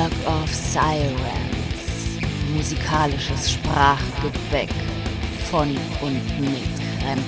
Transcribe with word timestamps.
Work 0.00 0.26
of 0.26 0.54
Sirens. 0.54 2.22
Musikalisches 2.54 3.52
Sprachgebäck 3.52 4.70
von 5.50 5.76
und 6.00 6.40
mit 6.40 6.74
Krempe. 6.98 7.22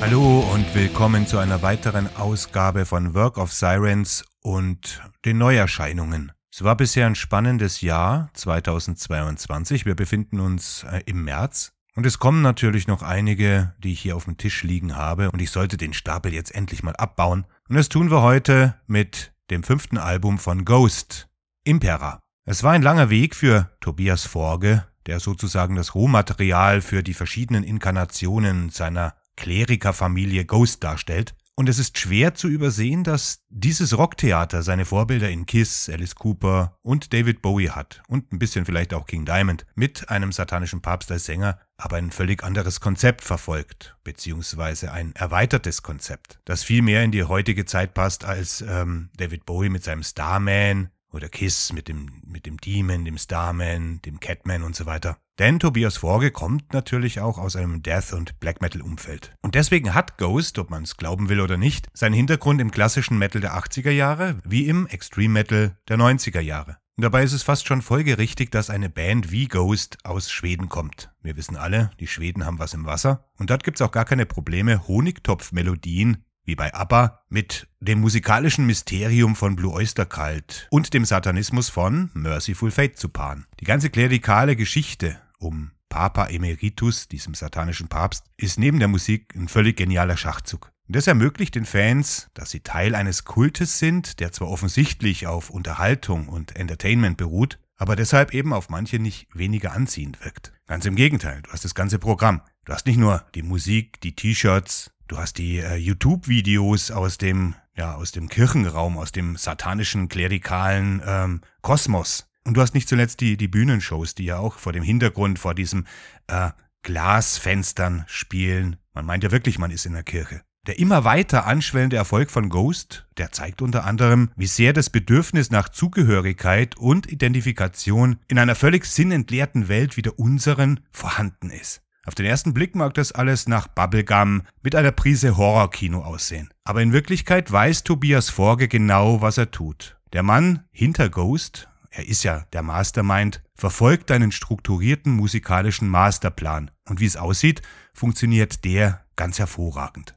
Hallo 0.00 0.44
und 0.54 0.72
willkommen 0.76 1.26
zu 1.26 1.38
einer 1.38 1.60
weiteren 1.62 2.08
Ausgabe 2.14 2.84
von 2.84 3.14
Work 3.14 3.38
of 3.38 3.52
Sirens 3.52 4.24
und 4.40 5.02
den 5.24 5.38
Neuerscheinungen. 5.38 6.30
Es 6.52 6.62
war 6.62 6.76
bisher 6.76 7.06
ein 7.06 7.16
spannendes 7.16 7.80
Jahr 7.80 8.30
2022. 8.34 9.86
Wir 9.86 9.96
befinden 9.96 10.38
uns 10.38 10.86
äh, 10.88 11.02
im 11.06 11.24
März 11.24 11.73
und 11.96 12.06
es 12.06 12.18
kommen 12.18 12.42
natürlich 12.42 12.88
noch 12.88 13.02
einige, 13.02 13.74
die 13.78 13.92
ich 13.92 14.00
hier 14.00 14.16
auf 14.16 14.24
dem 14.24 14.36
Tisch 14.36 14.62
liegen 14.62 14.96
habe 14.96 15.30
und 15.30 15.40
ich 15.40 15.50
sollte 15.50 15.76
den 15.76 15.92
Stapel 15.92 16.32
jetzt 16.32 16.54
endlich 16.54 16.82
mal 16.82 16.96
abbauen. 16.96 17.46
Und 17.68 17.76
das 17.76 17.88
tun 17.88 18.10
wir 18.10 18.22
heute 18.22 18.74
mit 18.86 19.32
dem 19.50 19.62
fünften 19.62 19.98
Album 19.98 20.38
von 20.38 20.64
Ghost, 20.64 21.28
Impera. 21.64 22.20
Es 22.46 22.62
war 22.62 22.72
ein 22.72 22.82
langer 22.82 23.10
Weg 23.10 23.34
für 23.34 23.70
Tobias 23.80 24.24
Forge, 24.24 24.84
der 25.06 25.20
sozusagen 25.20 25.76
das 25.76 25.94
Rohmaterial 25.94 26.80
für 26.80 27.02
die 27.02 27.14
verschiedenen 27.14 27.62
Inkarnationen 27.62 28.70
seiner 28.70 29.14
Klerikerfamilie 29.36 30.44
Ghost 30.44 30.82
darstellt. 30.82 31.34
Und 31.56 31.68
es 31.68 31.78
ist 31.78 31.98
schwer 31.98 32.34
zu 32.34 32.48
übersehen, 32.48 33.04
dass 33.04 33.44
dieses 33.48 33.96
Rocktheater 33.96 34.62
seine 34.62 34.84
Vorbilder 34.84 35.30
in 35.30 35.46
Kiss, 35.46 35.88
Alice 35.88 36.16
Cooper 36.16 36.76
und 36.82 37.12
David 37.12 37.42
Bowie 37.42 37.70
hat 37.70 38.02
und 38.08 38.32
ein 38.32 38.40
bisschen 38.40 38.64
vielleicht 38.64 38.92
auch 38.92 39.06
King 39.06 39.24
Diamond 39.24 39.64
mit 39.76 40.10
einem 40.10 40.32
satanischen 40.32 40.82
Papst 40.82 41.12
als 41.12 41.26
Sänger, 41.26 41.60
aber 41.76 41.96
ein 41.96 42.10
völlig 42.10 42.44
anderes 42.44 42.80
Konzept 42.80 43.22
verfolgt, 43.22 43.96
beziehungsweise 44.04 44.92
ein 44.92 45.14
erweitertes 45.14 45.82
Konzept, 45.82 46.38
das 46.44 46.62
viel 46.62 46.82
mehr 46.82 47.02
in 47.02 47.10
die 47.10 47.24
heutige 47.24 47.64
Zeit 47.64 47.94
passt 47.94 48.24
als 48.24 48.62
ähm, 48.62 49.10
David 49.16 49.44
Bowie 49.44 49.68
mit 49.68 49.84
seinem 49.84 50.02
Starman 50.02 50.90
oder 51.14 51.28
Kiss 51.28 51.72
mit 51.72 51.88
dem, 51.88 52.22
mit 52.26 52.46
dem 52.46 52.58
Demon, 52.58 53.04
dem 53.04 53.18
Starman, 53.18 54.00
dem 54.02 54.20
Catman 54.20 54.62
und 54.62 54.76
so 54.76 54.86
weiter. 54.86 55.16
Denn 55.38 55.58
Tobias 55.58 55.96
Forge 55.96 56.30
kommt 56.30 56.72
natürlich 56.72 57.20
auch 57.20 57.38
aus 57.38 57.56
einem 57.56 57.82
Death- 57.82 58.12
und 58.12 58.38
Black 58.38 58.60
Metal-Umfeld. 58.60 59.34
Und 59.42 59.54
deswegen 59.54 59.94
hat 59.94 60.18
Ghost, 60.18 60.58
ob 60.58 60.70
man 60.70 60.84
es 60.84 60.96
glauben 60.96 61.28
will 61.28 61.40
oder 61.40 61.56
nicht, 61.56 61.88
seinen 61.92 62.14
Hintergrund 62.14 62.60
im 62.60 62.70
klassischen 62.70 63.18
Metal 63.18 63.40
der 63.40 63.56
80er 63.56 63.90
Jahre 63.90 64.38
wie 64.44 64.66
im 64.66 64.86
Extreme 64.86 65.34
Metal 65.34 65.76
der 65.88 65.98
90er 65.98 66.40
Jahre. 66.40 66.76
Dabei 66.96 67.24
ist 67.24 67.32
es 67.32 67.42
fast 67.42 67.66
schon 67.66 67.82
folgerichtig, 67.82 68.52
dass 68.52 68.70
eine 68.70 68.88
Band 68.88 69.32
wie 69.32 69.48
Ghost 69.48 69.98
aus 70.04 70.30
Schweden 70.30 70.68
kommt. 70.68 71.10
Wir 71.22 71.36
wissen 71.36 71.56
alle, 71.56 71.90
die 71.98 72.06
Schweden 72.06 72.46
haben 72.46 72.60
was 72.60 72.72
im 72.72 72.86
Wasser. 72.86 73.28
Und 73.36 73.50
dort 73.50 73.64
gibt's 73.64 73.82
auch 73.82 73.90
gar 73.90 74.04
keine 74.04 74.26
Probleme, 74.26 74.86
Honigtopfmelodien 74.86 76.24
wie 76.44 76.54
bei 76.54 76.72
ABBA, 76.72 77.22
mit 77.28 77.66
dem 77.80 78.00
musikalischen 78.00 78.66
Mysterium 78.66 79.34
von 79.34 79.56
Blue 79.56 79.72
Oyster 79.72 80.06
Cult 80.06 80.68
und 80.70 80.94
dem 80.94 81.04
Satanismus 81.04 81.68
von 81.68 82.10
Merciful 82.14 82.70
Fate 82.70 82.96
zu 82.96 83.08
paaren. 83.08 83.46
Die 83.60 83.64
ganze 83.64 83.90
klerikale 83.90 84.54
Geschichte 84.54 85.18
um 85.38 85.72
Papa 85.88 86.26
Emeritus, 86.26 87.08
diesem 87.08 87.34
satanischen 87.34 87.88
Papst, 87.88 88.26
ist 88.36 88.58
neben 88.58 88.78
der 88.78 88.88
Musik 88.88 89.34
ein 89.34 89.48
völlig 89.48 89.76
genialer 89.76 90.16
Schachzug. 90.16 90.70
Und 90.86 90.96
das 90.96 91.06
ermöglicht 91.06 91.54
den 91.54 91.64
Fans, 91.64 92.28
dass 92.34 92.50
sie 92.50 92.60
Teil 92.60 92.94
eines 92.94 93.24
Kultes 93.24 93.78
sind, 93.78 94.20
der 94.20 94.32
zwar 94.32 94.48
offensichtlich 94.48 95.26
auf 95.26 95.48
Unterhaltung 95.48 96.28
und 96.28 96.56
Entertainment 96.56 97.16
beruht, 97.16 97.58
aber 97.76 97.96
deshalb 97.96 98.34
eben 98.34 98.52
auf 98.52 98.68
manche 98.68 98.98
nicht 98.98 99.26
weniger 99.32 99.72
anziehend 99.72 100.22
wirkt. 100.24 100.52
Ganz 100.66 100.84
im 100.84 100.94
Gegenteil, 100.94 101.40
du 101.42 101.52
hast 101.52 101.64
das 101.64 101.74
ganze 101.74 101.98
Programm. 101.98 102.42
Du 102.66 102.72
hast 102.72 102.86
nicht 102.86 102.98
nur 102.98 103.24
die 103.34 103.42
Musik, 103.42 104.00
die 104.02 104.14
T-Shirts, 104.14 104.90
du 105.08 105.16
hast 105.18 105.38
die 105.38 105.58
äh, 105.58 105.76
YouTube-Videos 105.76 106.90
aus 106.90 107.18
dem, 107.18 107.54
ja, 107.76 107.94
aus 107.94 108.12
dem 108.12 108.28
Kirchenraum, 108.28 108.98
aus 108.98 109.12
dem 109.12 109.36
satanischen, 109.36 110.08
klerikalen 110.08 111.02
ähm, 111.04 111.40
Kosmos. 111.62 112.30
Und 112.44 112.56
du 112.56 112.60
hast 112.60 112.74
nicht 112.74 112.88
zuletzt 112.88 113.20
die, 113.20 113.38
die 113.38 113.48
Bühnenshows, 113.48 114.14
die 114.14 114.26
ja 114.26 114.38
auch 114.38 114.58
vor 114.58 114.72
dem 114.74 114.82
Hintergrund, 114.82 115.38
vor 115.38 115.54
diesem 115.54 115.86
äh, 116.26 116.50
Glasfenstern 116.82 118.04
spielen. 118.06 118.76
Man 118.92 119.06
meint 119.06 119.24
ja 119.24 119.30
wirklich, 119.30 119.58
man 119.58 119.70
ist 119.70 119.86
in 119.86 119.94
der 119.94 120.02
Kirche. 120.02 120.42
Der 120.66 120.78
immer 120.78 121.04
weiter 121.04 121.46
anschwellende 121.46 121.96
Erfolg 121.96 122.30
von 122.30 122.48
Ghost, 122.48 123.06
der 123.18 123.32
zeigt 123.32 123.60
unter 123.60 123.84
anderem, 123.84 124.30
wie 124.36 124.46
sehr 124.46 124.72
das 124.72 124.90
Bedürfnis 124.90 125.50
nach 125.50 125.68
Zugehörigkeit 125.68 126.76
und 126.76 127.10
Identifikation 127.10 128.16
in 128.28 128.38
einer 128.38 128.54
völlig 128.54 128.86
sinnentleerten 128.86 129.68
Welt 129.68 129.96
wie 129.96 130.02
der 130.02 130.18
unseren 130.18 130.80
vorhanden 130.90 131.50
ist. 131.50 131.82
Auf 132.06 132.14
den 132.14 132.26
ersten 132.26 132.54
Blick 132.54 132.74
mag 132.74 132.94
das 132.94 133.12
alles 133.12 133.48
nach 133.48 133.66
Bubblegum 133.68 134.42
mit 134.62 134.74
einer 134.74 134.92
Prise 134.92 135.36
Horrorkino 135.36 136.02
aussehen. 136.02 136.50
Aber 136.64 136.82
in 136.82 136.92
Wirklichkeit 136.92 137.50
weiß 137.50 137.84
Tobias 137.84 138.30
Forge 138.30 138.68
genau, 138.68 139.20
was 139.20 139.38
er 139.38 139.50
tut. 139.50 139.96
Der 140.12 140.22
Mann 140.22 140.64
hinter 140.70 141.08
Ghost 141.08 141.68
er 141.96 142.08
ist 142.08 142.24
ja 142.24 142.44
der 142.52 142.62
Mastermind, 142.62 143.40
verfolgt 143.54 144.10
einen 144.10 144.32
strukturierten 144.32 145.12
musikalischen 145.12 145.88
Masterplan. 145.88 146.72
Und 146.88 146.98
wie 146.98 147.06
es 147.06 147.16
aussieht, 147.16 147.62
funktioniert 147.92 148.64
der 148.64 149.04
ganz 149.14 149.38
hervorragend. 149.38 150.16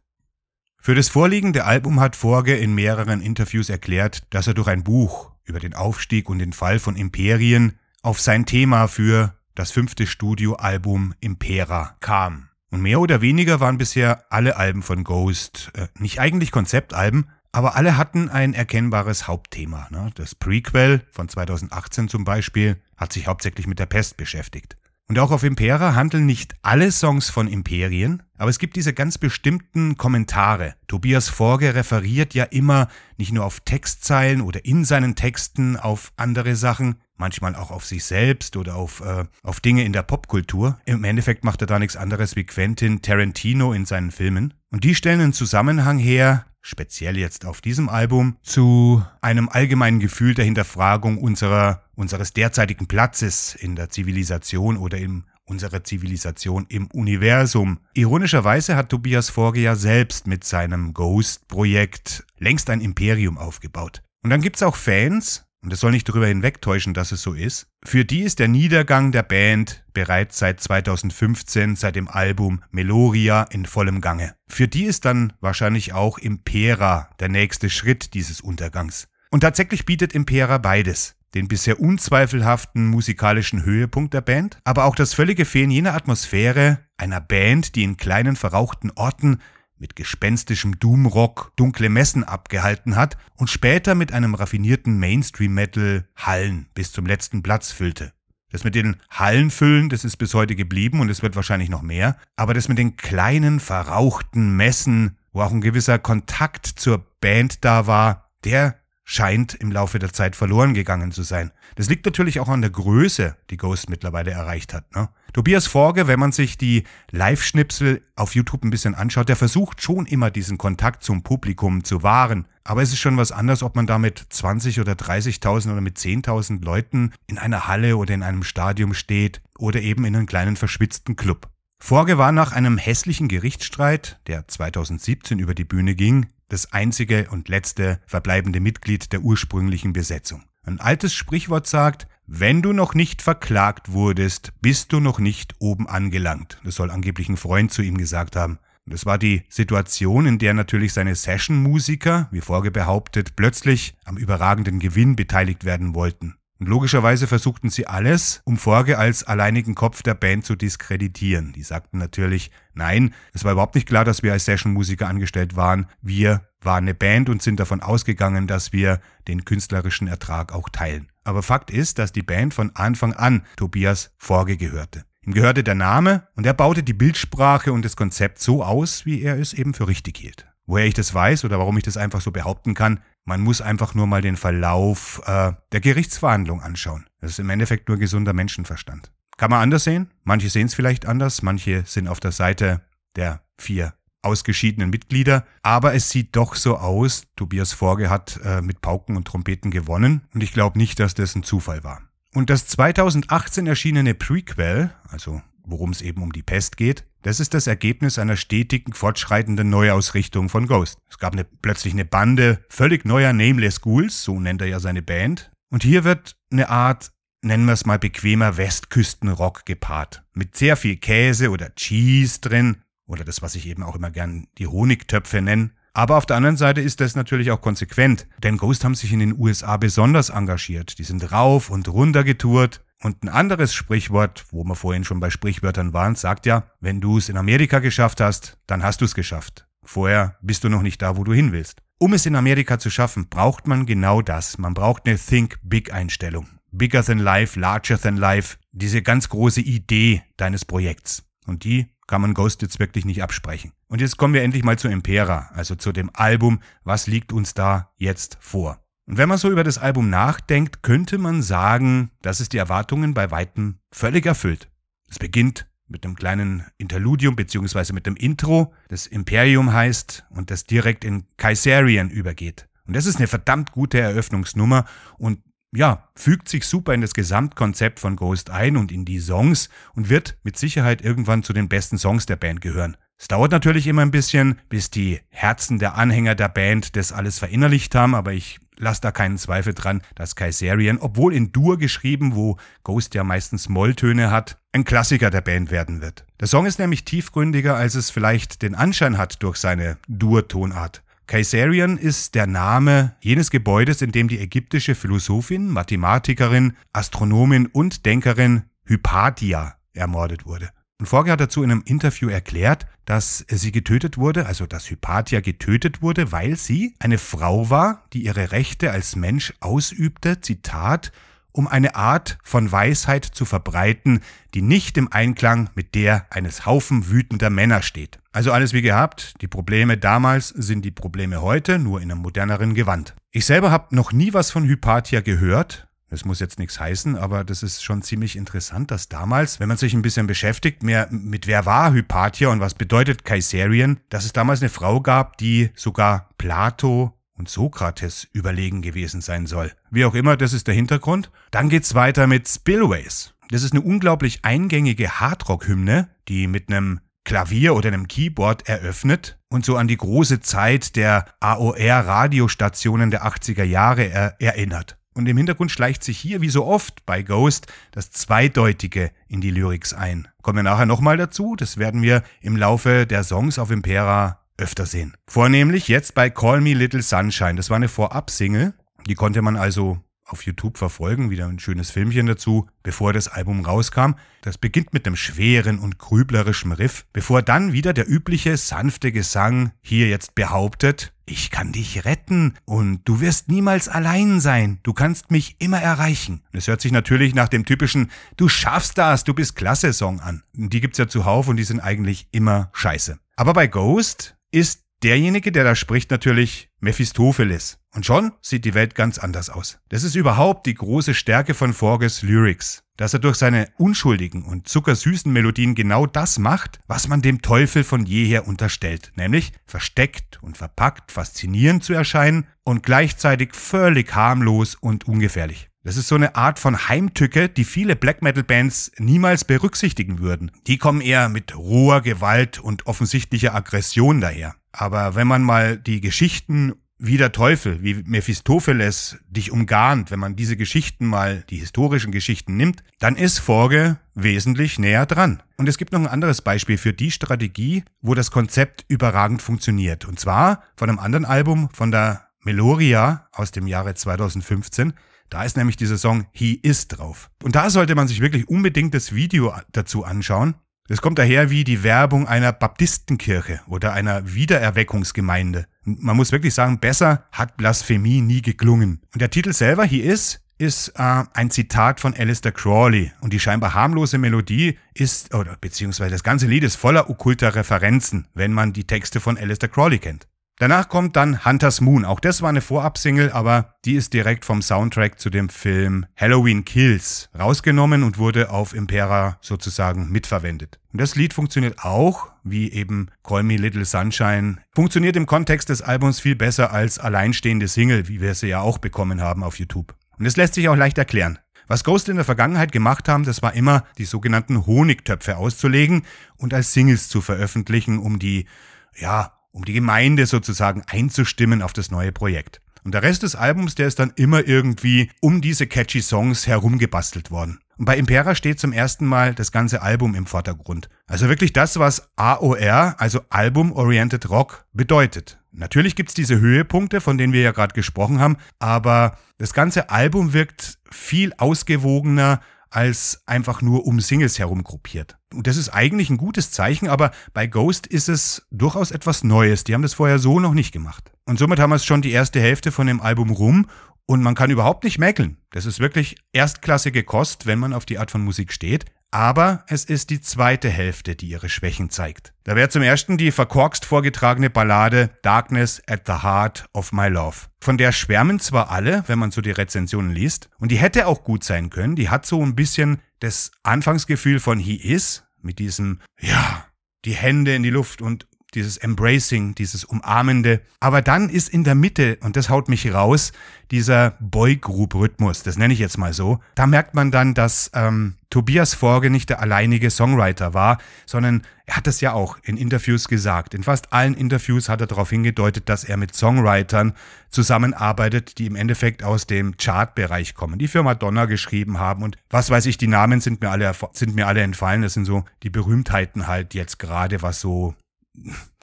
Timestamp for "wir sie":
498.20-498.48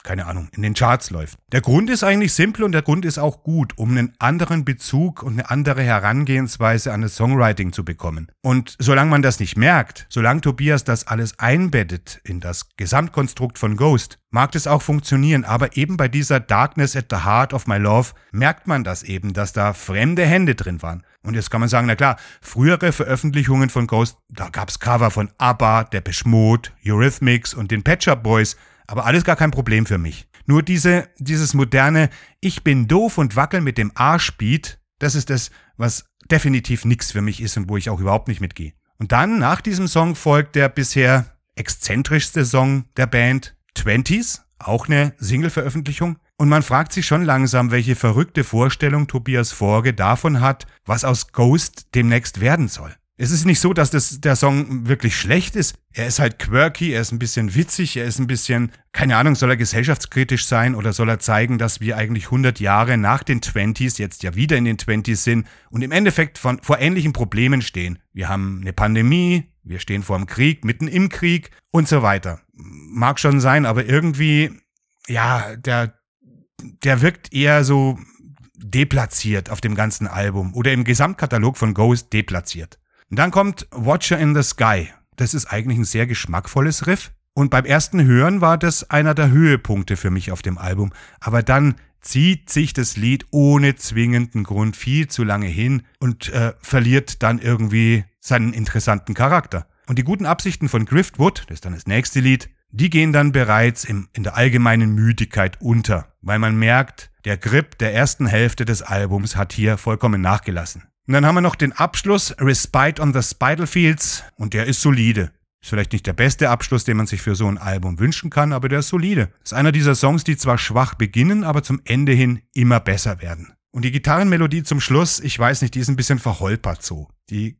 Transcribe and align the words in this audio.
keine 0.05 0.27
Ahnung, 0.27 0.49
in 0.55 0.61
den 0.61 0.75
Charts 0.75 1.09
läuft. 1.09 1.37
Der 1.51 1.61
Grund 1.61 1.89
ist 1.89 2.03
eigentlich 2.03 2.33
simpel 2.33 2.63
und 2.63 2.71
der 2.71 2.83
Grund 2.83 3.05
ist 3.05 3.17
auch 3.17 3.43
gut, 3.43 3.77
um 3.77 3.89
einen 3.89 4.13
anderen 4.19 4.63
Bezug 4.63 5.23
und 5.23 5.33
eine 5.33 5.49
andere 5.49 5.81
Herangehensweise 5.81 6.93
an 6.93 7.01
das 7.01 7.15
Songwriting 7.15 7.73
zu 7.73 7.83
bekommen. 7.83 8.31
Und 8.41 8.75
solange 8.79 9.09
man 9.09 9.23
das 9.23 9.39
nicht 9.39 9.57
merkt, 9.57 10.05
solange 10.09 10.41
Tobias 10.41 10.83
das 10.83 11.07
alles 11.07 11.39
einbettet 11.39 12.21
in 12.23 12.39
das 12.39 12.69
Gesamtkonstrukt 12.77 13.57
von 13.57 13.75
Ghost, 13.75 14.19
mag 14.29 14.51
das 14.51 14.67
auch 14.67 14.83
funktionieren, 14.83 15.43
aber 15.43 15.75
eben 15.75 15.97
bei 15.97 16.07
dieser 16.07 16.39
Darkness 16.39 16.95
at 16.95 17.07
the 17.09 17.25
Heart 17.25 17.53
of 17.53 17.65
My 17.65 17.77
Love 17.77 18.11
merkt 18.31 18.67
man 18.67 18.83
das 18.83 19.01
eben, 19.01 19.33
dass 19.33 19.53
da 19.53 19.73
fremde 19.73 20.25
Hände 20.25 20.53
drin 20.53 20.83
waren. 20.83 21.03
Und 21.23 21.33
jetzt 21.33 21.49
kann 21.49 21.61
man 21.61 21.69
sagen, 21.69 21.87
na 21.87 21.95
klar, 21.95 22.17
frühere 22.41 22.91
Veröffentlichungen 22.91 23.69
von 23.69 23.87
Ghost, 23.87 24.17
da 24.29 24.49
gab's 24.49 24.79
Cover 24.79 25.09
von 25.09 25.31
ABBA, 25.39 25.85
der 25.85 26.03
Mode, 26.25 26.69
Eurythmics 26.85 27.55
und 27.55 27.71
den 27.71 27.81
Patch 27.81 28.07
Up 28.07 28.21
Boys, 28.21 28.55
aber 28.87 29.05
alles 29.05 29.23
gar 29.23 29.35
kein 29.35 29.51
Problem 29.51 29.85
für 29.85 29.97
mich. 29.97 30.27
Nur 30.45 30.63
diese, 30.63 31.09
dieses 31.17 31.53
moderne 31.53 32.09
Ich 32.39 32.63
bin 32.63 32.87
doof 32.87 33.17
und 33.17 33.35
wackel 33.35 33.61
mit 33.61 33.77
dem 33.77 33.91
Arschbeat, 33.95 34.79
das 34.99 35.15
ist 35.15 35.29
das, 35.29 35.51
was 35.77 36.05
definitiv 36.29 36.85
nix 36.85 37.11
für 37.11 37.21
mich 37.21 37.41
ist 37.41 37.57
und 37.57 37.69
wo 37.69 37.77
ich 37.77 37.89
auch 37.89 37.99
überhaupt 37.99 38.27
nicht 38.27 38.41
mitgehe. 38.41 38.73
Und 38.97 39.11
dann, 39.11 39.39
nach 39.39 39.61
diesem 39.61 39.87
Song, 39.87 40.15
folgt 40.15 40.55
der 40.55 40.69
bisher 40.69 41.25
exzentrischste 41.55 42.45
Song 42.45 42.85
der 42.97 43.07
Band, 43.07 43.55
Twenties, 43.73 44.43
auch 44.59 44.87
eine 44.87 45.13
Single-Veröffentlichung. 45.17 46.17
Und 46.37 46.49
man 46.49 46.63
fragt 46.63 46.91
sich 46.93 47.05
schon 47.05 47.23
langsam, 47.23 47.71
welche 47.71 47.95
verrückte 47.95 48.43
Vorstellung 48.43 49.07
Tobias 49.07 49.51
Forge 49.51 49.93
davon 49.93 50.41
hat, 50.41 50.67
was 50.85 51.05
aus 51.05 51.31
Ghost 51.31 51.95
demnächst 51.95 52.41
werden 52.41 52.67
soll. 52.67 52.95
Es 53.17 53.31
ist 53.31 53.45
nicht 53.45 53.61
so, 53.61 53.71
dass 53.71 53.91
das, 53.91 54.19
der 54.19 54.35
Song 54.35 54.89
wirklich 54.89 55.15
schlecht 55.15 55.55
ist. 55.55 55.75
Er 55.93 56.05
ist 56.05 56.19
halt 56.19 56.37
quirky, 56.37 56.91
er 56.91 56.99
ist 56.99 57.13
ein 57.13 57.19
bisschen 57.19 57.55
witzig, 57.55 57.95
er 57.95 58.03
ist 58.03 58.19
ein 58.19 58.27
bisschen, 58.27 58.73
keine 58.91 59.15
Ahnung, 59.15 59.35
soll 59.35 59.51
er 59.51 59.55
gesellschaftskritisch 59.55 60.45
sein 60.45 60.75
oder 60.75 60.91
soll 60.91 61.07
er 61.07 61.19
zeigen, 61.19 61.57
dass 61.57 61.79
wir 61.79 61.95
eigentlich 61.95 62.25
100 62.25 62.59
Jahre 62.59 62.97
nach 62.97 63.23
den 63.23 63.39
20s, 63.39 63.99
jetzt 63.99 64.23
ja 64.23 64.35
wieder 64.35 64.57
in 64.57 64.65
den 64.65 64.75
20s 64.75 65.15
sind 65.15 65.47
und 65.69 65.81
im 65.81 65.93
Endeffekt 65.93 66.37
von, 66.37 66.61
vor 66.61 66.79
ähnlichen 66.79 67.13
Problemen 67.13 67.61
stehen. 67.61 67.99
Wir 68.11 68.27
haben 68.27 68.59
eine 68.61 68.73
Pandemie, 68.73 69.45
wir 69.63 69.79
stehen 69.79 70.03
vor 70.03 70.17
dem 70.17 70.27
Krieg, 70.27 70.65
mitten 70.65 70.89
im 70.89 71.07
Krieg 71.07 71.51
und 71.71 71.87
so 71.87 72.01
weiter. 72.01 72.41
Mag 72.51 73.21
schon 73.21 73.39
sein, 73.39 73.65
aber 73.65 73.85
irgendwie, 73.85 74.51
ja, 75.07 75.55
der, 75.55 75.97
der 76.83 77.01
wirkt 77.01 77.33
eher 77.33 77.63
so 77.63 77.97
deplatziert 78.57 79.49
auf 79.49 79.61
dem 79.61 79.75
ganzen 79.75 80.07
Album 80.07 80.53
oder 80.53 80.73
im 80.73 80.83
Gesamtkatalog 80.83 81.57
von 81.57 81.73
Ghost 81.73 82.11
deplatziert. 82.11 82.77
Dann 83.09 83.31
kommt 83.31 83.67
Watcher 83.71 84.17
in 84.17 84.35
the 84.35 84.43
Sky. 84.43 84.89
Das 85.15 85.33
ist 85.33 85.45
eigentlich 85.45 85.77
ein 85.77 85.85
sehr 85.85 86.07
geschmackvolles 86.07 86.87
Riff. 86.87 87.11
Und 87.33 87.51
beim 87.51 87.65
ersten 87.65 88.03
Hören 88.03 88.41
war 88.41 88.57
das 88.57 88.89
einer 88.89 89.13
der 89.13 89.29
Höhepunkte 89.29 89.97
für 89.97 90.09
mich 90.09 90.31
auf 90.31 90.41
dem 90.41 90.57
Album. 90.57 90.93
Aber 91.19 91.43
dann 91.43 91.75
zieht 92.01 92.49
sich 92.49 92.73
das 92.73 92.97
Lied 92.97 93.25
ohne 93.31 93.75
zwingenden 93.75 94.43
Grund 94.43 94.77
viel 94.77 95.07
zu 95.07 95.23
lange 95.23 95.47
hin 95.47 95.83
und 95.99 96.29
äh, 96.29 96.53
verliert 96.61 97.23
dann 97.23 97.39
irgendwie 97.39 98.05
seinen 98.19 98.53
interessanten 98.53 99.13
Charakter. 99.13 99.67
Und 99.87 99.99
die 99.99 100.03
guten 100.03 100.25
Absichten 100.25 100.69
von 100.69 100.85
Griftwood, 100.85 101.43
das 101.47 101.55
ist 101.55 101.65
dann 101.65 101.73
das 101.73 101.87
nächste 101.87 102.19
Lied, 102.19 102.49
die 102.71 102.89
gehen 102.89 103.13
dann 103.13 103.31
bereits 103.31 103.83
im, 103.85 104.07
in 104.13 104.23
der 104.23 104.35
allgemeinen 104.35 104.93
Müdigkeit 104.93 105.61
unter, 105.61 106.13
weil 106.21 106.39
man 106.39 106.57
merkt, 106.57 107.11
der 107.23 107.37
Grip 107.37 107.77
der 107.77 107.93
ersten 107.93 108.25
Hälfte 108.27 108.65
des 108.65 108.81
Albums 108.81 109.35
hat 109.35 109.53
hier 109.53 109.77
vollkommen 109.77 110.21
nachgelassen. 110.21 110.83
Und 111.07 111.13
dann 111.13 111.25
haben 111.25 111.35
wir 111.35 111.41
noch 111.41 111.55
den 111.55 111.71
Abschluss 111.71 112.35
Respite 112.39 113.01
on 113.01 113.13
the 113.13 113.21
Spital 113.21 113.67
Fields 113.67 114.23
und 114.37 114.53
der 114.53 114.65
ist 114.65 114.81
solide. 114.81 115.31
Ist 115.61 115.69
vielleicht 115.69 115.93
nicht 115.93 116.07
der 116.07 116.13
beste 116.13 116.49
Abschluss, 116.49 116.83
den 116.83 116.97
man 116.97 117.07
sich 117.07 117.21
für 117.21 117.35
so 117.35 117.47
ein 117.47 117.57
Album 117.57 117.99
wünschen 117.99 118.29
kann, 118.29 118.53
aber 118.53 118.69
der 118.69 118.79
ist 118.79 118.89
solide. 118.89 119.31
Ist 119.43 119.53
einer 119.53 119.71
dieser 119.71 119.95
Songs, 119.95 120.23
die 120.23 120.37
zwar 120.37 120.57
schwach 120.57 120.95
beginnen, 120.95 121.43
aber 121.43 121.63
zum 121.63 121.81
Ende 121.85 122.13
hin 122.13 122.41
immer 122.53 122.79
besser 122.79 123.21
werden. 123.21 123.53
Und 123.71 123.83
die 123.83 123.91
Gitarrenmelodie 123.91 124.63
zum 124.63 124.79
Schluss, 124.79 125.19
ich 125.19 125.37
weiß 125.37 125.61
nicht, 125.61 125.75
die 125.75 125.79
ist 125.79 125.89
ein 125.89 125.95
bisschen 125.95 126.19
verholpert 126.19 126.81
so. 126.81 127.09
Die, 127.29 127.59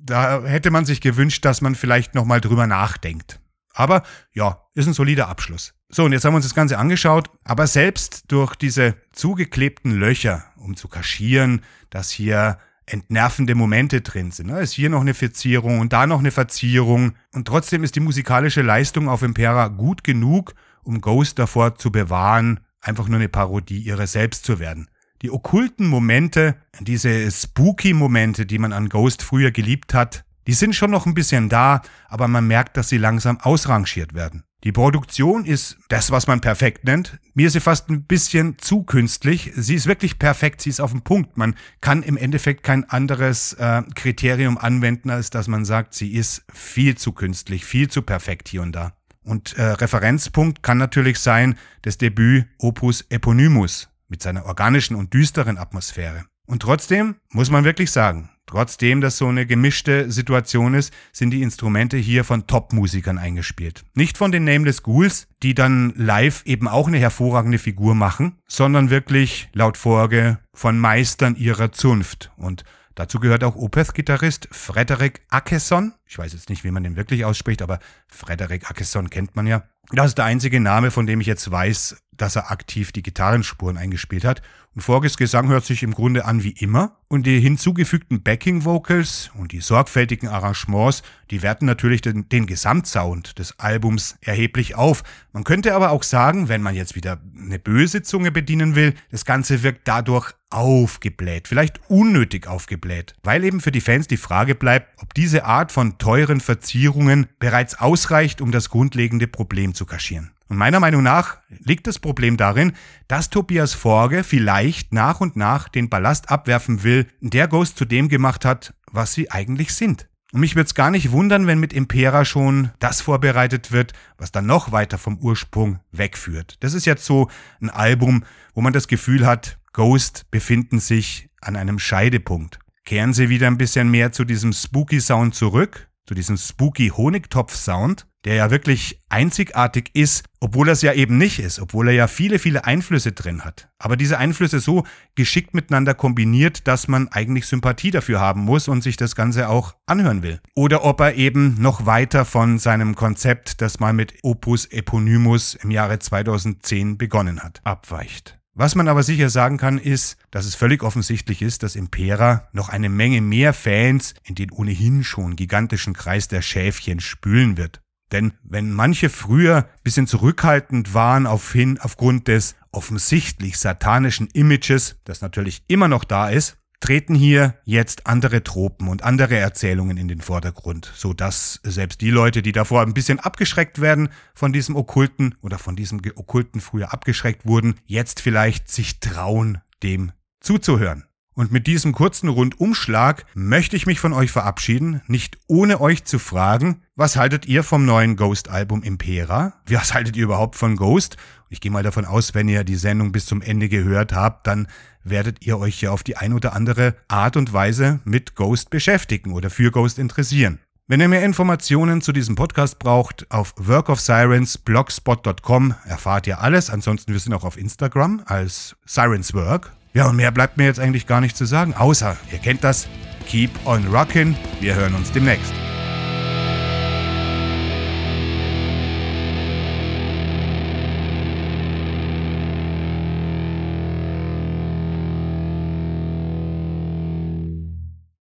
da 0.00 0.44
hätte 0.44 0.70
man 0.70 0.84
sich 0.84 1.00
gewünscht, 1.00 1.44
dass 1.44 1.60
man 1.60 1.74
vielleicht 1.74 2.14
nochmal 2.14 2.40
drüber 2.40 2.66
nachdenkt. 2.66 3.40
Aber 3.72 4.02
ja, 4.32 4.66
ist 4.74 4.86
ein 4.86 4.94
solider 4.94 5.28
Abschluss. 5.28 5.74
So, 5.88 6.04
und 6.04 6.12
jetzt 6.12 6.24
haben 6.24 6.32
wir 6.32 6.36
uns 6.36 6.46
das 6.46 6.54
Ganze 6.54 6.78
angeschaut, 6.78 7.30
aber 7.44 7.66
selbst 7.66 8.24
durch 8.28 8.54
diese 8.54 8.96
zugeklebten 9.12 9.92
Löcher, 9.92 10.44
um 10.56 10.76
zu 10.76 10.88
kaschieren, 10.88 11.62
dass 11.90 12.10
hier 12.10 12.58
entnervende 12.92 13.54
Momente 13.54 14.00
drin 14.00 14.30
sind. 14.30 14.48
Da 14.48 14.58
ist 14.60 14.72
hier 14.72 14.90
noch 14.90 15.00
eine 15.00 15.14
Verzierung 15.14 15.80
und 15.80 15.92
da 15.92 16.06
noch 16.06 16.18
eine 16.18 16.30
Verzierung. 16.30 17.12
Und 17.32 17.46
trotzdem 17.46 17.84
ist 17.84 17.96
die 17.96 18.00
musikalische 18.00 18.62
Leistung 18.62 19.08
auf 19.08 19.22
Impera 19.22 19.68
gut 19.68 20.04
genug, 20.04 20.54
um 20.82 21.00
Ghost 21.00 21.38
davor 21.38 21.76
zu 21.76 21.92
bewahren, 21.92 22.60
einfach 22.80 23.08
nur 23.08 23.18
eine 23.18 23.28
Parodie 23.28 23.78
ihrer 23.78 24.06
selbst 24.06 24.44
zu 24.44 24.58
werden. 24.58 24.88
Die 25.22 25.30
okkulten 25.30 25.86
Momente, 25.86 26.56
diese 26.80 27.30
spooky 27.30 27.92
Momente, 27.92 28.46
die 28.46 28.58
man 28.58 28.72
an 28.72 28.88
Ghost 28.88 29.22
früher 29.22 29.50
geliebt 29.50 29.92
hat, 29.92 30.24
die 30.46 30.54
sind 30.54 30.74
schon 30.74 30.90
noch 30.90 31.06
ein 31.06 31.14
bisschen 31.14 31.48
da, 31.48 31.82
aber 32.08 32.26
man 32.26 32.46
merkt, 32.46 32.76
dass 32.76 32.88
sie 32.88 32.98
langsam 32.98 33.38
ausrangiert 33.40 34.14
werden. 34.14 34.44
Die 34.62 34.72
Produktion 34.72 35.46
ist 35.46 35.78
das, 35.88 36.10
was 36.10 36.26
man 36.26 36.42
perfekt 36.42 36.84
nennt. 36.84 37.18
Mir 37.32 37.46
ist 37.46 37.54
sie 37.54 37.60
fast 37.60 37.88
ein 37.88 38.04
bisschen 38.04 38.58
zu 38.58 38.82
künstlich. 38.82 39.52
Sie 39.56 39.74
ist 39.74 39.86
wirklich 39.86 40.18
perfekt, 40.18 40.60
sie 40.60 40.68
ist 40.68 40.80
auf 40.80 40.90
dem 40.90 41.00
Punkt. 41.00 41.38
Man 41.38 41.54
kann 41.80 42.02
im 42.02 42.18
Endeffekt 42.18 42.62
kein 42.62 42.88
anderes 42.88 43.54
äh, 43.54 43.82
Kriterium 43.94 44.58
anwenden, 44.58 45.08
als 45.08 45.30
dass 45.30 45.48
man 45.48 45.64
sagt, 45.64 45.94
sie 45.94 46.12
ist 46.12 46.44
viel 46.52 46.96
zu 46.96 47.12
künstlich, 47.12 47.64
viel 47.64 47.88
zu 47.88 48.02
perfekt 48.02 48.48
hier 48.48 48.60
und 48.60 48.72
da. 48.72 48.92
Und 49.24 49.56
äh, 49.56 49.62
Referenzpunkt 49.62 50.62
kann 50.62 50.76
natürlich 50.76 51.18
sein 51.18 51.56
das 51.82 51.96
Debüt 51.96 52.46
Opus 52.58 53.06
Eponymus 53.08 53.88
mit 54.08 54.22
seiner 54.22 54.44
organischen 54.44 54.96
und 54.96 55.14
düsteren 55.14 55.56
Atmosphäre. 55.56 56.24
Und 56.46 56.62
trotzdem 56.62 57.16
muss 57.30 57.50
man 57.50 57.64
wirklich 57.64 57.92
sagen, 57.92 58.30
Trotzdem 58.50 59.00
das 59.00 59.16
so 59.16 59.28
eine 59.28 59.46
gemischte 59.46 60.10
Situation 60.10 60.74
ist, 60.74 60.92
sind 61.12 61.30
die 61.30 61.42
Instrumente 61.42 61.96
hier 61.96 62.24
von 62.24 62.48
Top-Musikern 62.48 63.16
eingespielt. 63.16 63.84
Nicht 63.94 64.18
von 64.18 64.32
den 64.32 64.42
Nameless 64.42 64.82
Ghouls, 64.82 65.28
die 65.44 65.54
dann 65.54 65.92
live 65.96 66.42
eben 66.46 66.66
auch 66.66 66.88
eine 66.88 66.98
hervorragende 66.98 67.58
Figur 67.58 67.94
machen, 67.94 68.38
sondern 68.48 68.90
wirklich 68.90 69.48
laut 69.52 69.76
Vorge 69.76 70.40
von 70.52 70.80
Meistern 70.80 71.36
ihrer 71.36 71.70
Zunft. 71.70 72.32
Und 72.36 72.64
dazu 72.96 73.20
gehört 73.20 73.44
auch 73.44 73.54
Opeth-Gitarrist 73.54 74.48
Frederick 74.50 75.20
Akeson. 75.30 75.92
Ich 76.08 76.18
weiß 76.18 76.32
jetzt 76.32 76.50
nicht, 76.50 76.64
wie 76.64 76.72
man 76.72 76.82
den 76.82 76.96
wirklich 76.96 77.24
ausspricht, 77.24 77.62
aber 77.62 77.78
Frederick 78.08 78.68
Akeson 78.68 79.10
kennt 79.10 79.36
man 79.36 79.46
ja. 79.46 79.62
Das 79.92 80.06
ist 80.08 80.18
der 80.18 80.24
einzige 80.24 80.58
Name, 80.58 80.90
von 80.90 81.06
dem 81.06 81.20
ich 81.20 81.28
jetzt 81.28 81.48
weiß, 81.48 82.02
dass 82.20 82.36
er 82.36 82.50
aktiv 82.50 82.92
die 82.92 83.02
Gitarrenspuren 83.02 83.78
eingespielt 83.78 84.24
hat. 84.24 84.42
Und 84.74 84.82
Forges 84.82 85.16
Gesang 85.16 85.48
hört 85.48 85.64
sich 85.64 85.82
im 85.82 85.94
Grunde 85.94 86.26
an 86.26 86.44
wie 86.44 86.52
immer. 86.52 86.96
Und 87.08 87.26
die 87.26 87.40
hinzugefügten 87.40 88.22
Backing 88.22 88.64
Vocals 88.64 89.30
und 89.36 89.50
die 89.50 89.60
sorgfältigen 89.60 90.28
Arrangements, 90.28 91.02
die 91.30 91.42
werten 91.42 91.66
natürlich 91.66 92.02
den, 92.02 92.28
den 92.28 92.46
Gesamtsound 92.46 93.38
des 93.38 93.58
Albums 93.58 94.16
erheblich 94.20 94.76
auf. 94.76 95.02
Man 95.32 95.42
könnte 95.42 95.74
aber 95.74 95.90
auch 95.90 96.04
sagen, 96.04 96.48
wenn 96.48 96.62
man 96.62 96.76
jetzt 96.76 96.94
wieder 96.94 97.20
eine 97.36 97.58
böse 97.58 98.02
Zunge 98.02 98.30
bedienen 98.30 98.76
will, 98.76 98.94
das 99.10 99.24
Ganze 99.24 99.64
wirkt 99.64 99.88
dadurch 99.88 100.32
aufgebläht, 100.50 101.48
vielleicht 101.48 101.80
unnötig 101.88 102.46
aufgebläht, 102.46 103.14
weil 103.22 103.44
eben 103.44 103.60
für 103.60 103.72
die 103.72 103.80
Fans 103.80 104.08
die 104.08 104.16
Frage 104.16 104.54
bleibt, 104.54 105.02
ob 105.02 105.14
diese 105.14 105.44
Art 105.44 105.72
von 105.72 105.98
teuren 105.98 106.40
Verzierungen 106.40 107.28
bereits 107.38 107.78
ausreicht, 107.78 108.40
um 108.40 108.52
das 108.52 108.68
grundlegende 108.68 109.26
Problem 109.26 109.74
zu 109.74 109.86
kaschieren. 109.86 110.32
Und 110.50 110.56
meiner 110.56 110.80
Meinung 110.80 111.04
nach 111.04 111.38
liegt 111.48 111.86
das 111.86 112.00
Problem 112.00 112.36
darin, 112.36 112.72
dass 113.06 113.30
Tobias 113.30 113.72
Forge 113.72 114.24
vielleicht 114.24 114.92
nach 114.92 115.20
und 115.20 115.36
nach 115.36 115.68
den 115.68 115.88
Ballast 115.88 116.28
abwerfen 116.28 116.82
will, 116.82 117.06
der 117.20 117.46
Ghost 117.46 117.78
zu 117.78 117.84
dem 117.84 118.08
gemacht 118.08 118.44
hat, 118.44 118.74
was 118.90 119.14
sie 119.14 119.30
eigentlich 119.30 119.72
sind. 119.72 120.08
Und 120.32 120.40
mich 120.40 120.56
würde 120.56 120.74
gar 120.74 120.90
nicht 120.90 121.12
wundern, 121.12 121.46
wenn 121.46 121.60
mit 121.60 121.72
Impera 121.72 122.24
schon 122.24 122.72
das 122.80 123.00
vorbereitet 123.00 123.70
wird, 123.70 123.92
was 124.18 124.32
dann 124.32 124.46
noch 124.46 124.72
weiter 124.72 124.98
vom 124.98 125.18
Ursprung 125.18 125.78
wegführt. 125.92 126.56
Das 126.60 126.74
ist 126.74 126.84
jetzt 126.84 127.04
so 127.04 127.30
ein 127.60 127.70
Album, 127.70 128.24
wo 128.52 128.60
man 128.60 128.72
das 128.72 128.88
Gefühl 128.88 129.26
hat, 129.26 129.60
Ghost 129.72 130.26
befinden 130.32 130.80
sich 130.80 131.28
an 131.40 131.54
einem 131.54 131.78
Scheidepunkt. 131.78 132.58
Kehren 132.84 133.12
sie 133.12 133.28
wieder 133.28 133.46
ein 133.46 133.58
bisschen 133.58 133.88
mehr 133.88 134.10
zu 134.10 134.24
diesem 134.24 134.52
Spooky 134.52 135.00
Sound 135.00 135.36
zurück, 135.36 135.88
zu 136.06 136.14
diesem 136.14 136.36
Spooky 136.36 136.88
Honigtopf 136.88 137.54
Sound, 137.54 138.08
der 138.24 138.34
ja 138.34 138.50
wirklich 138.50 139.00
einzigartig 139.08 139.90
ist, 139.94 140.24
obwohl 140.40 140.68
er 140.68 140.72
es 140.72 140.82
ja 140.82 140.92
eben 140.92 141.18
nicht 141.18 141.38
ist, 141.38 141.58
obwohl 141.58 141.88
er 141.88 141.94
ja 141.94 142.06
viele, 142.06 142.38
viele 142.38 142.64
Einflüsse 142.64 143.12
drin 143.12 143.44
hat. 143.44 143.68
Aber 143.78 143.96
diese 143.96 144.18
Einflüsse 144.18 144.60
so 144.60 144.84
geschickt 145.14 145.54
miteinander 145.54 145.94
kombiniert, 145.94 146.66
dass 146.66 146.88
man 146.88 147.08
eigentlich 147.08 147.46
Sympathie 147.46 147.90
dafür 147.90 148.20
haben 148.20 148.42
muss 148.42 148.68
und 148.68 148.82
sich 148.82 148.96
das 148.96 149.14
Ganze 149.14 149.48
auch 149.48 149.74
anhören 149.86 150.22
will. 150.22 150.40
Oder 150.54 150.84
ob 150.84 151.00
er 151.00 151.14
eben 151.14 151.56
noch 151.60 151.86
weiter 151.86 152.24
von 152.24 152.58
seinem 152.58 152.94
Konzept, 152.94 153.60
das 153.60 153.80
mal 153.80 153.92
mit 153.92 154.14
Opus 154.22 154.66
Eponymus 154.66 155.54
im 155.54 155.70
Jahre 155.70 155.98
2010 155.98 156.98
begonnen 156.98 157.42
hat, 157.42 157.60
abweicht. 157.64 158.40
Was 158.52 158.74
man 158.74 158.88
aber 158.88 159.02
sicher 159.02 159.30
sagen 159.30 159.56
kann, 159.56 159.78
ist, 159.78 160.16
dass 160.30 160.44
es 160.44 160.54
völlig 160.54 160.82
offensichtlich 160.82 161.40
ist, 161.40 161.62
dass 161.62 161.76
Impera 161.76 162.48
noch 162.52 162.68
eine 162.68 162.88
Menge 162.88 163.20
mehr 163.20 163.54
Fans 163.54 164.14
in 164.24 164.34
den 164.34 164.50
ohnehin 164.50 165.04
schon 165.04 165.36
gigantischen 165.36 165.94
Kreis 165.94 166.28
der 166.28 166.42
Schäfchen 166.42 167.00
spülen 167.00 167.56
wird. 167.56 167.80
Denn 168.12 168.32
wenn 168.42 168.72
manche 168.72 169.08
früher 169.08 169.68
bisschen 169.82 170.06
zurückhaltend 170.06 170.94
waren 170.94 171.26
auf 171.26 171.52
hin, 171.52 171.78
aufgrund 171.80 172.28
des 172.28 172.56
offensichtlich 172.72 173.58
satanischen 173.58 174.28
Images, 174.32 174.96
das 175.04 175.20
natürlich 175.20 175.62
immer 175.68 175.88
noch 175.88 176.04
da 176.04 176.28
ist, 176.28 176.56
treten 176.80 177.14
hier 177.14 177.54
jetzt 177.64 178.06
andere 178.06 178.42
Tropen 178.42 178.88
und 178.88 179.04
andere 179.04 179.36
Erzählungen 179.36 179.98
in 179.98 180.08
den 180.08 180.22
Vordergrund, 180.22 180.90
so 180.96 181.12
dass 181.12 181.60
selbst 181.62 182.00
die 182.00 182.10
Leute, 182.10 182.42
die 182.42 182.52
davor 182.52 182.82
ein 182.82 182.94
bisschen 182.94 183.20
abgeschreckt 183.20 183.80
werden 183.80 184.08
von 184.34 184.52
diesem 184.52 184.76
Okkulten 184.76 185.34
oder 185.42 185.58
von 185.58 185.76
diesem 185.76 186.00
Okkulten 186.16 186.60
früher 186.60 186.92
abgeschreckt 186.92 187.46
wurden, 187.46 187.74
jetzt 187.84 188.20
vielleicht 188.20 188.70
sich 188.70 188.98
trauen, 188.98 189.58
dem 189.82 190.12
zuzuhören. 190.40 191.04
Und 191.34 191.52
mit 191.52 191.66
diesem 191.66 191.92
kurzen 191.92 192.28
Rundumschlag 192.28 193.24
möchte 193.34 193.76
ich 193.76 193.86
mich 193.86 194.00
von 194.00 194.12
euch 194.12 194.30
verabschieden, 194.30 195.00
nicht 195.06 195.38
ohne 195.46 195.80
euch 195.80 196.04
zu 196.04 196.18
fragen, 196.18 196.82
was 196.96 197.16
haltet 197.16 197.46
ihr 197.46 197.62
vom 197.62 197.86
neuen 197.86 198.16
Ghost-Album 198.16 198.82
Impera? 198.82 199.54
Was 199.66 199.94
haltet 199.94 200.16
ihr 200.16 200.24
überhaupt 200.24 200.56
von 200.56 200.76
Ghost? 200.76 201.16
Ich 201.48 201.60
gehe 201.60 201.70
mal 201.70 201.82
davon 201.82 202.04
aus, 202.04 202.34
wenn 202.34 202.48
ihr 202.48 202.64
die 202.64 202.76
Sendung 202.76 203.12
bis 203.12 203.26
zum 203.26 203.42
Ende 203.42 203.68
gehört 203.68 204.12
habt, 204.12 204.46
dann 204.46 204.66
werdet 205.02 205.46
ihr 205.46 205.58
euch 205.58 205.80
ja 205.80 205.90
auf 205.90 206.02
die 206.02 206.16
ein 206.16 206.32
oder 206.32 206.54
andere 206.54 206.96
Art 207.08 207.36
und 207.36 207.52
Weise 207.52 208.00
mit 208.04 208.34
Ghost 208.34 208.70
beschäftigen 208.70 209.32
oder 209.32 209.50
für 209.50 209.70
Ghost 209.70 209.98
interessieren. 209.98 210.58
Wenn 210.88 211.00
ihr 211.00 211.08
mehr 211.08 211.24
Informationen 211.24 212.02
zu 212.02 212.12
diesem 212.12 212.34
Podcast 212.34 212.80
braucht, 212.80 213.30
auf 213.30 213.54
workofsirensblogspot.com 213.56 215.74
erfahrt 215.84 216.26
ihr 216.26 216.40
alles. 216.40 216.68
Ansonsten 216.68 217.12
wir 217.12 217.20
sind 217.20 217.32
auch 217.32 217.44
auf 217.44 217.56
Instagram 217.56 218.22
als 218.26 218.74
Sirenswork. 218.84 219.79
Ja, 219.92 220.08
und 220.08 220.16
mehr 220.16 220.30
bleibt 220.30 220.56
mir 220.56 220.66
jetzt 220.66 220.78
eigentlich 220.78 221.06
gar 221.06 221.20
nicht 221.20 221.36
zu 221.36 221.44
sagen, 221.44 221.74
außer, 221.74 222.16
ihr 222.30 222.38
kennt 222.38 222.62
das, 222.62 222.88
keep 223.26 223.50
on 223.64 223.88
rockin'. 223.88 224.36
Wir 224.60 224.76
hören 224.76 224.94
uns 224.94 225.10
demnächst. 225.10 225.52